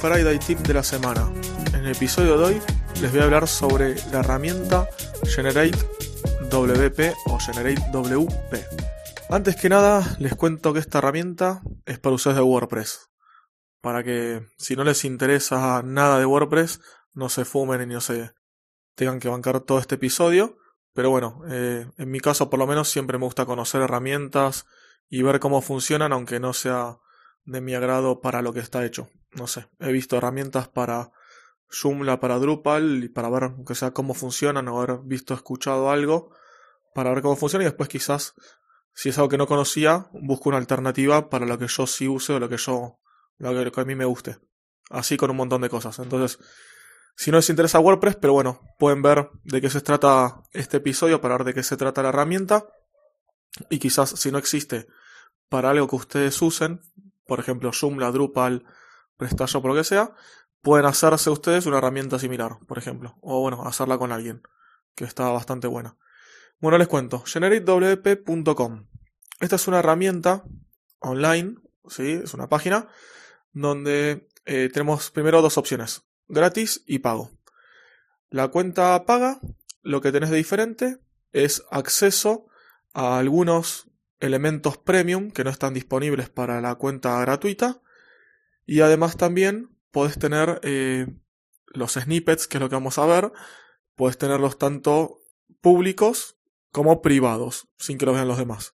[0.00, 1.32] Friday Tip de la semana.
[1.68, 2.62] En el episodio de hoy
[3.00, 4.88] les voy a hablar sobre la herramienta
[5.24, 5.76] Generate
[6.50, 8.54] WP o Generate WP.
[9.30, 13.10] Antes que nada, les cuento que esta herramienta es para usuarios de WordPress.
[13.80, 16.80] Para que si no les interesa nada de WordPress,
[17.14, 18.32] no se fumen y no se
[18.94, 20.58] tengan que bancar todo este episodio.
[20.92, 24.66] Pero bueno, eh, en mi caso por lo menos siempre me gusta conocer herramientas
[25.08, 26.98] y ver cómo funcionan, aunque no sea
[27.44, 29.08] de mi agrado para lo que está hecho.
[29.36, 31.12] No sé, he visto herramientas para
[31.68, 36.30] Joomla para Drupal y para ver que sea cómo funcionan o haber visto, escuchado algo
[36.94, 38.34] para ver cómo funciona y después quizás
[38.94, 42.32] si es algo que no conocía busco una alternativa para lo que yo sí use
[42.32, 42.98] o lo que yo
[43.38, 44.38] lo que a mí me guste.
[44.88, 45.98] Así con un montón de cosas.
[45.98, 46.38] Entonces,
[47.16, 51.20] si no les interesa WordPress, pero bueno, pueden ver de qué se trata este episodio
[51.20, 52.66] para ver de qué se trata la herramienta.
[53.68, 54.86] Y quizás si no existe
[55.48, 56.80] para algo que ustedes usen,
[57.26, 58.64] por ejemplo Joomla, Drupal,
[59.16, 60.12] PrestaShop o lo que sea,
[60.62, 63.16] pueden hacerse ustedes una herramienta similar, por ejemplo.
[63.20, 64.42] O bueno, hacerla con alguien,
[64.94, 65.96] que está bastante buena.
[66.58, 67.22] Bueno, les cuento.
[67.24, 68.86] generatewp.com.
[69.40, 70.44] Esta es una herramienta
[70.98, 71.56] online,
[71.88, 72.20] ¿sí?
[72.24, 72.88] Es una página
[73.52, 77.30] donde eh, tenemos primero dos opciones, gratis y pago.
[78.30, 79.40] La cuenta paga,
[79.82, 80.98] lo que tenés de diferente
[81.32, 82.46] es acceso
[82.92, 83.88] a algunos
[84.20, 87.82] elementos premium que no están disponibles para la cuenta gratuita
[88.66, 91.06] y además también podés tener eh,
[91.66, 93.32] los snippets, que es lo que vamos a ver,
[93.94, 95.20] puedes tenerlos tanto
[95.60, 96.36] públicos
[96.72, 98.74] como privados, sin que los vean los demás.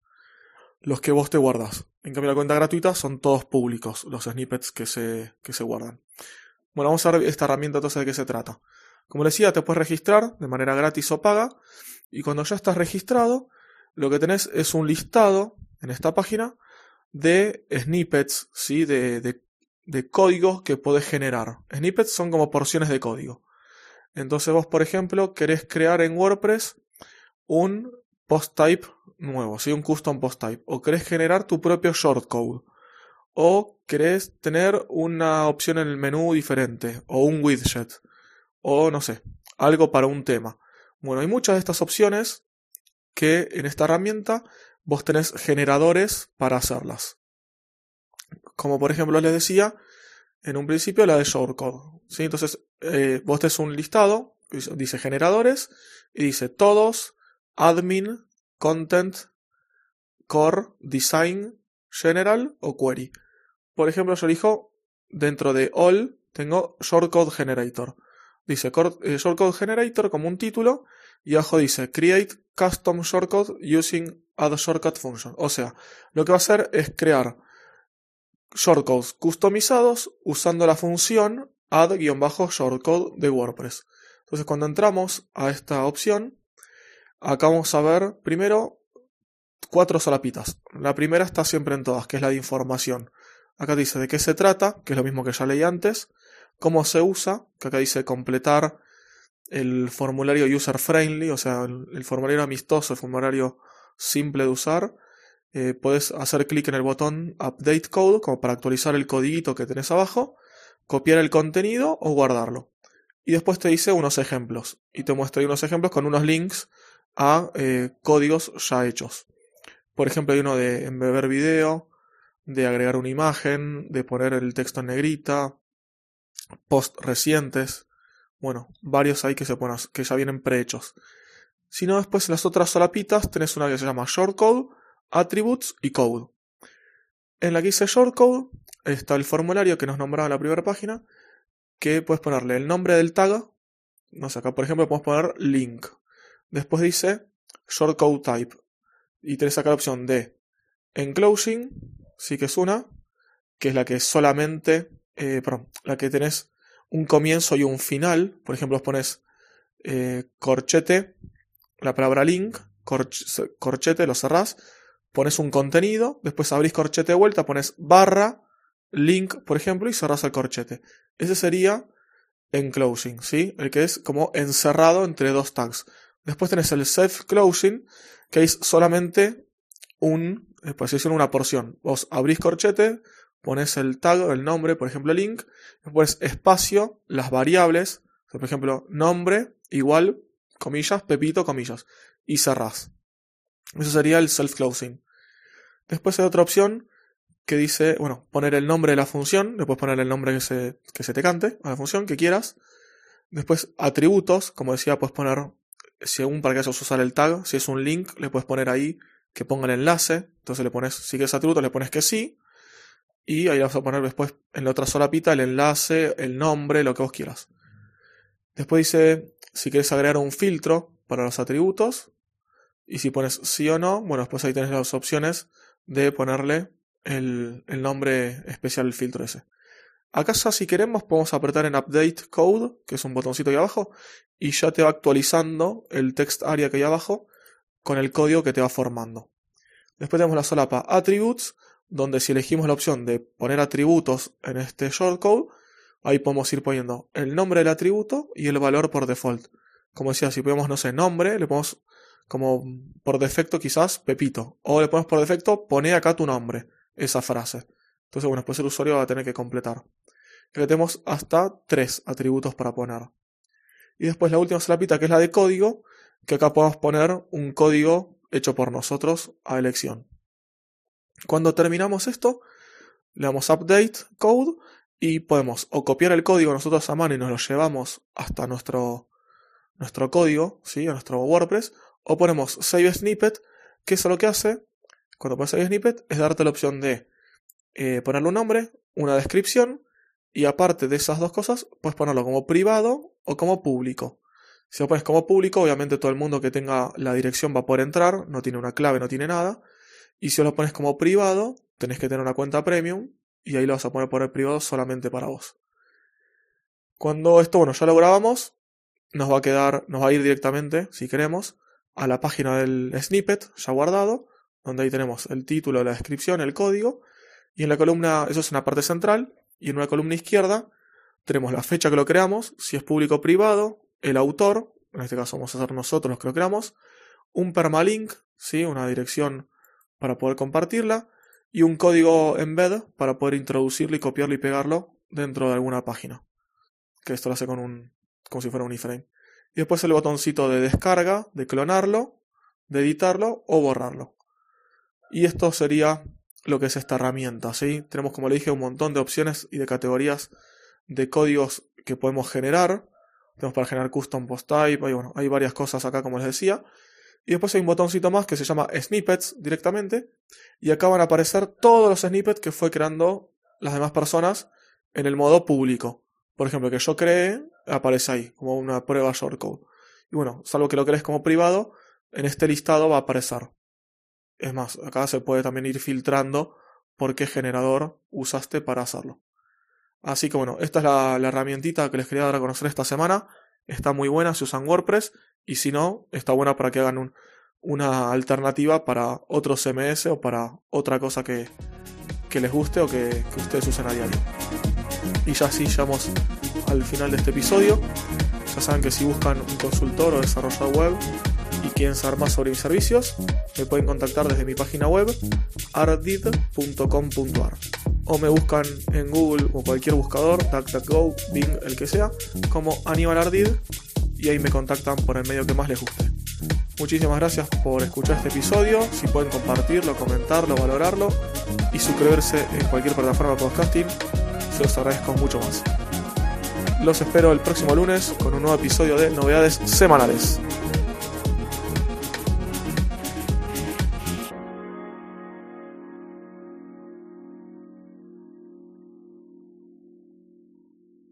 [0.80, 1.86] Los que vos te guardas.
[2.02, 6.00] En cambio, la cuenta gratuita son todos públicos, los snippets que se, que se guardan.
[6.74, 8.60] Bueno, vamos a ver esta herramienta entonces de qué se trata.
[9.06, 11.50] Como decía, te puedes registrar de manera gratis o paga,
[12.10, 13.48] y cuando ya estás registrado,
[13.94, 16.56] lo que tenés es un listado en esta página
[17.12, 18.84] de snippets, ¿sí?
[18.84, 19.42] de, de
[19.84, 21.58] de código que podés generar.
[21.74, 23.42] Snippets son como porciones de código.
[24.14, 26.76] Entonces vos, por ejemplo, querés crear en WordPress
[27.46, 27.92] un
[28.26, 28.86] post type
[29.18, 29.72] nuevo, ¿sí?
[29.72, 30.62] un custom post type.
[30.66, 32.62] O querés generar tu propio shortcode.
[33.34, 37.02] O querés tener una opción en el menú diferente.
[37.06, 38.00] O un widget.
[38.60, 39.22] O no sé,
[39.56, 40.58] algo para un tema.
[41.00, 42.44] Bueno, hay muchas de estas opciones
[43.14, 44.44] que en esta herramienta
[44.84, 47.18] vos tenés generadores para hacerlas.
[48.56, 49.74] Como por ejemplo les decía
[50.42, 52.00] en un principio la de shortcode.
[52.08, 52.24] ¿sí?
[52.24, 55.70] Entonces eh, vos tenés un listado, dice generadores,
[56.14, 57.14] y dice todos,
[57.56, 58.26] admin,
[58.58, 59.16] content,
[60.26, 61.58] core, design,
[61.90, 63.12] general o query.
[63.74, 64.74] Por ejemplo, yo elijo
[65.08, 67.96] dentro de all, tengo shortcode generator.
[68.46, 70.84] Dice eh, shortcode generator como un título
[71.24, 75.34] y abajo dice create custom shortcode using add shortcut function.
[75.38, 75.74] O sea,
[76.12, 77.36] lo que va a hacer es crear
[78.54, 83.86] shortcodes customizados usando la función add-shortcode de WordPress.
[84.24, 86.38] Entonces cuando entramos a esta opción,
[87.20, 88.78] acá vamos a ver primero
[89.68, 90.58] cuatro solapitas.
[90.72, 93.10] La primera está siempre en todas, que es la de información.
[93.58, 96.08] Acá dice de qué se trata, que es lo mismo que ya leí antes,
[96.58, 98.78] cómo se usa, que acá dice completar
[99.48, 103.58] el formulario user friendly, o sea, el, formulario amistoso, el formulario
[103.96, 104.94] simple de usar,
[105.52, 109.66] eh, puedes hacer clic en el botón Update Code como para actualizar el codiguito que
[109.66, 110.36] tenés abajo,
[110.86, 112.72] copiar el contenido o guardarlo.
[113.24, 116.68] Y después te dice unos ejemplos y te muestra unos ejemplos con unos links
[117.16, 119.26] a eh, códigos ya hechos.
[119.94, 121.90] Por ejemplo, hay uno de embeber video,
[122.44, 125.58] de agregar una imagen, de poner el texto en negrita,
[126.66, 127.86] post recientes,
[128.38, 130.94] bueno, varios ahí que, se ponen, que ya vienen prehechos.
[131.68, 134.74] Si no, después en las otras solapitas tenés una que se llama Shortcode,
[135.12, 136.28] Attributes y Code.
[137.40, 138.48] En la que dice Shortcode
[138.84, 141.04] está el formulario que nos nombraba en la primera página,
[141.78, 143.50] que puedes ponerle el nombre del tag.
[144.10, 145.86] No sé, acá por ejemplo podemos poner link.
[146.50, 147.26] Después dice
[147.68, 148.56] shortcode type.
[149.20, 150.38] Y tenés acá la opción de
[150.94, 151.70] enclosing,
[152.18, 152.86] sí que es una,
[153.58, 156.52] que es la que solamente, eh, perdón, la que tenés
[156.90, 158.40] un comienzo y un final.
[158.44, 159.22] Por ejemplo, pones
[159.84, 161.16] eh, corchete,
[161.78, 164.56] la palabra link, corchete, lo cerrás,
[165.12, 168.42] pones un contenido, después abrís corchete de vuelta, pones barra,
[168.90, 170.82] link, por ejemplo, y cerrás el corchete.
[171.18, 171.86] Ese sería
[172.52, 173.54] enclosing, ¿sí?
[173.58, 175.86] El que es como encerrado entre dos tags.
[176.24, 177.86] Después tenés el self-closing,
[178.30, 179.46] que es solamente
[179.98, 181.78] un, eh, por decirlo, una porción.
[181.82, 183.00] Vos abrís corchete,
[183.40, 185.42] pones el tag, el nombre, por ejemplo, link,
[185.84, 190.22] después espacio, las variables, por ejemplo, nombre igual,
[190.58, 191.86] comillas, pepito, comillas,
[192.24, 192.92] y cerrás.
[193.78, 195.02] Eso sería el self-closing.
[195.88, 196.88] Después hay otra opción
[197.44, 200.78] que dice, bueno, poner el nombre de la función, puedes poner el nombre que se,
[200.94, 202.56] que se te cante a la función que quieras.
[203.30, 205.50] Después atributos, como decía, puedes poner,
[206.00, 208.98] según para que hayas usar el tag, si es un link, le puedes poner ahí
[209.32, 210.30] que ponga el enlace.
[210.38, 212.38] Entonces le pones, si quieres atributos, le pones que sí.
[213.24, 216.94] Y ahí vas a poner después en la otra solapita el enlace, el nombre, lo
[216.94, 217.48] que vos quieras.
[218.54, 222.12] Después dice, si quieres agregar un filtro para los atributos,
[222.86, 225.48] y si pones sí o no, bueno, después ahí tenés las opciones
[225.86, 226.70] de ponerle
[227.04, 229.44] el, nombre especial del filtro ese.
[230.12, 233.90] Acá ya si queremos podemos apretar en Update Code, que es un botoncito ahí abajo,
[234.38, 237.26] y ya te va actualizando el text area que hay abajo
[237.82, 239.30] con el código que te va formando.
[239.98, 241.54] Después tenemos la solapa Attributes,
[241.88, 245.48] donde si elegimos la opción de poner atributos en este shortcode,
[246.02, 249.48] ahí podemos ir poniendo el nombre del atributo y el valor por default.
[249.94, 251.82] Como decía, si ponemos, no sé, nombre, le podemos
[252.28, 252.64] como
[253.02, 254.58] por defecto quizás Pepito.
[254.62, 257.66] O le ponemos por defecto, pone acá tu nombre esa frase.
[258.04, 259.84] Entonces, bueno, después el usuario va a tener que completar.
[260.50, 263.08] Y tenemos hasta tres atributos para poner.
[263.98, 265.84] Y después la última slapita que es la de código,
[266.26, 270.08] que acá podemos poner un código hecho por nosotros a elección.
[271.26, 272.40] Cuando terminamos esto,
[273.14, 274.56] le damos update code
[274.98, 279.08] y podemos o copiar el código nosotros a mano y nos lo llevamos hasta nuestro,
[279.76, 280.86] nuestro código, ¿sí?
[280.86, 281.72] a nuestro WordPress,
[282.02, 283.40] o ponemos save snippet,
[283.84, 284.64] que eso lo que hace
[285.22, 287.08] cuando pones ahí snippet es darte la opción de
[287.74, 289.80] eh, ponerle un nombre, una descripción
[290.32, 294.20] y aparte de esas dos cosas puedes ponerlo como privado o como público.
[294.68, 297.66] Si lo pones como público, obviamente todo el mundo que tenga la dirección va a
[297.66, 299.62] poder entrar, no tiene una clave, no tiene nada.
[300.18, 303.12] Y si lo pones como privado, tenés que tener una cuenta premium
[303.44, 305.56] y ahí lo vas a poner por el privado solamente para vos.
[306.98, 308.56] Cuando esto, bueno, ya lo grabamos,
[309.12, 311.58] nos va a quedar, nos va a ir directamente, si queremos,
[311.94, 314.28] a la página del snippet ya guardado
[314.64, 317.02] donde ahí tenemos el título, la descripción, el código,
[317.54, 320.68] y en la columna, eso es una parte central, y en una columna izquierda
[321.24, 325.16] tenemos la fecha que lo creamos, si es público o privado, el autor, en este
[325.16, 326.74] caso vamos a ser nosotros los que lo creamos,
[327.32, 328.64] un permalink, ¿sí?
[328.64, 329.48] una dirección
[329.98, 331.08] para poder compartirla,
[331.50, 336.24] y un código embed para poder introducirlo y copiarlo y pegarlo dentro de alguna página.
[337.04, 337.92] Que esto lo hace con un,
[338.30, 339.06] como si fuera un iframe.
[339.54, 342.20] Y después el botoncito de descarga, de clonarlo,
[342.68, 344.16] de editarlo o borrarlo.
[345.10, 346.04] Y esto sería
[346.44, 347.82] lo que es esta herramienta, ¿sí?
[347.82, 350.30] Tenemos, como le dije, un montón de opciones y de categorías
[350.86, 352.88] de códigos que podemos generar.
[353.36, 356.64] Tenemos para generar custom post type, hay, bueno, hay varias cosas acá, como les decía.
[357.24, 360.10] Y después hay un botoncito más que se llama snippets directamente.
[360.60, 364.48] Y acá van a aparecer todos los snippets que fue creando las demás personas
[364.94, 366.04] en el modo público.
[366.36, 369.64] Por ejemplo, que yo cree, aparece ahí, como una prueba shortcode.
[370.10, 371.72] Y bueno, salvo que lo crees como privado,
[372.12, 373.50] en este listado va a aparecer.
[374.38, 376.56] Es más, acá se puede también ir filtrando
[376.96, 379.20] por qué generador usaste para hacerlo.
[380.02, 383.28] Así que bueno, esta es la, herramientita que les quería dar a conocer esta semana.
[383.66, 385.12] Está muy buena si usan WordPress
[385.46, 387.14] y si no, está buena para que hagan
[387.60, 391.48] una alternativa para otro CMS o para otra cosa que,
[392.32, 394.18] les guste o que, que ustedes usen a diario.
[395.24, 396.10] Y ya así llegamos
[396.66, 397.80] al final de este episodio.
[398.54, 400.92] Ya saben que si buscan un consultor o desarrollador web
[401.64, 403.14] y quieren saber más sobre mis servicios,
[403.58, 405.14] me pueden contactar desde mi página web
[405.72, 407.54] ardid.com.ar
[408.04, 412.10] o me buscan en Google o cualquier buscador, DuckDuckGo, Bing, el que sea,
[412.50, 413.48] como Aníbal Ardid
[414.16, 416.10] y ahí me contactan por el medio que más les guste.
[416.78, 418.80] Muchísimas gracias por escuchar este episodio.
[418.92, 421.08] Si pueden compartirlo, comentarlo, valorarlo
[421.72, 423.86] y suscribirse en cualquier plataforma de podcasting,
[424.56, 425.62] se los agradezco mucho más.
[426.82, 430.40] Los espero el próximo lunes con un nuevo episodio de Novedades Semanales.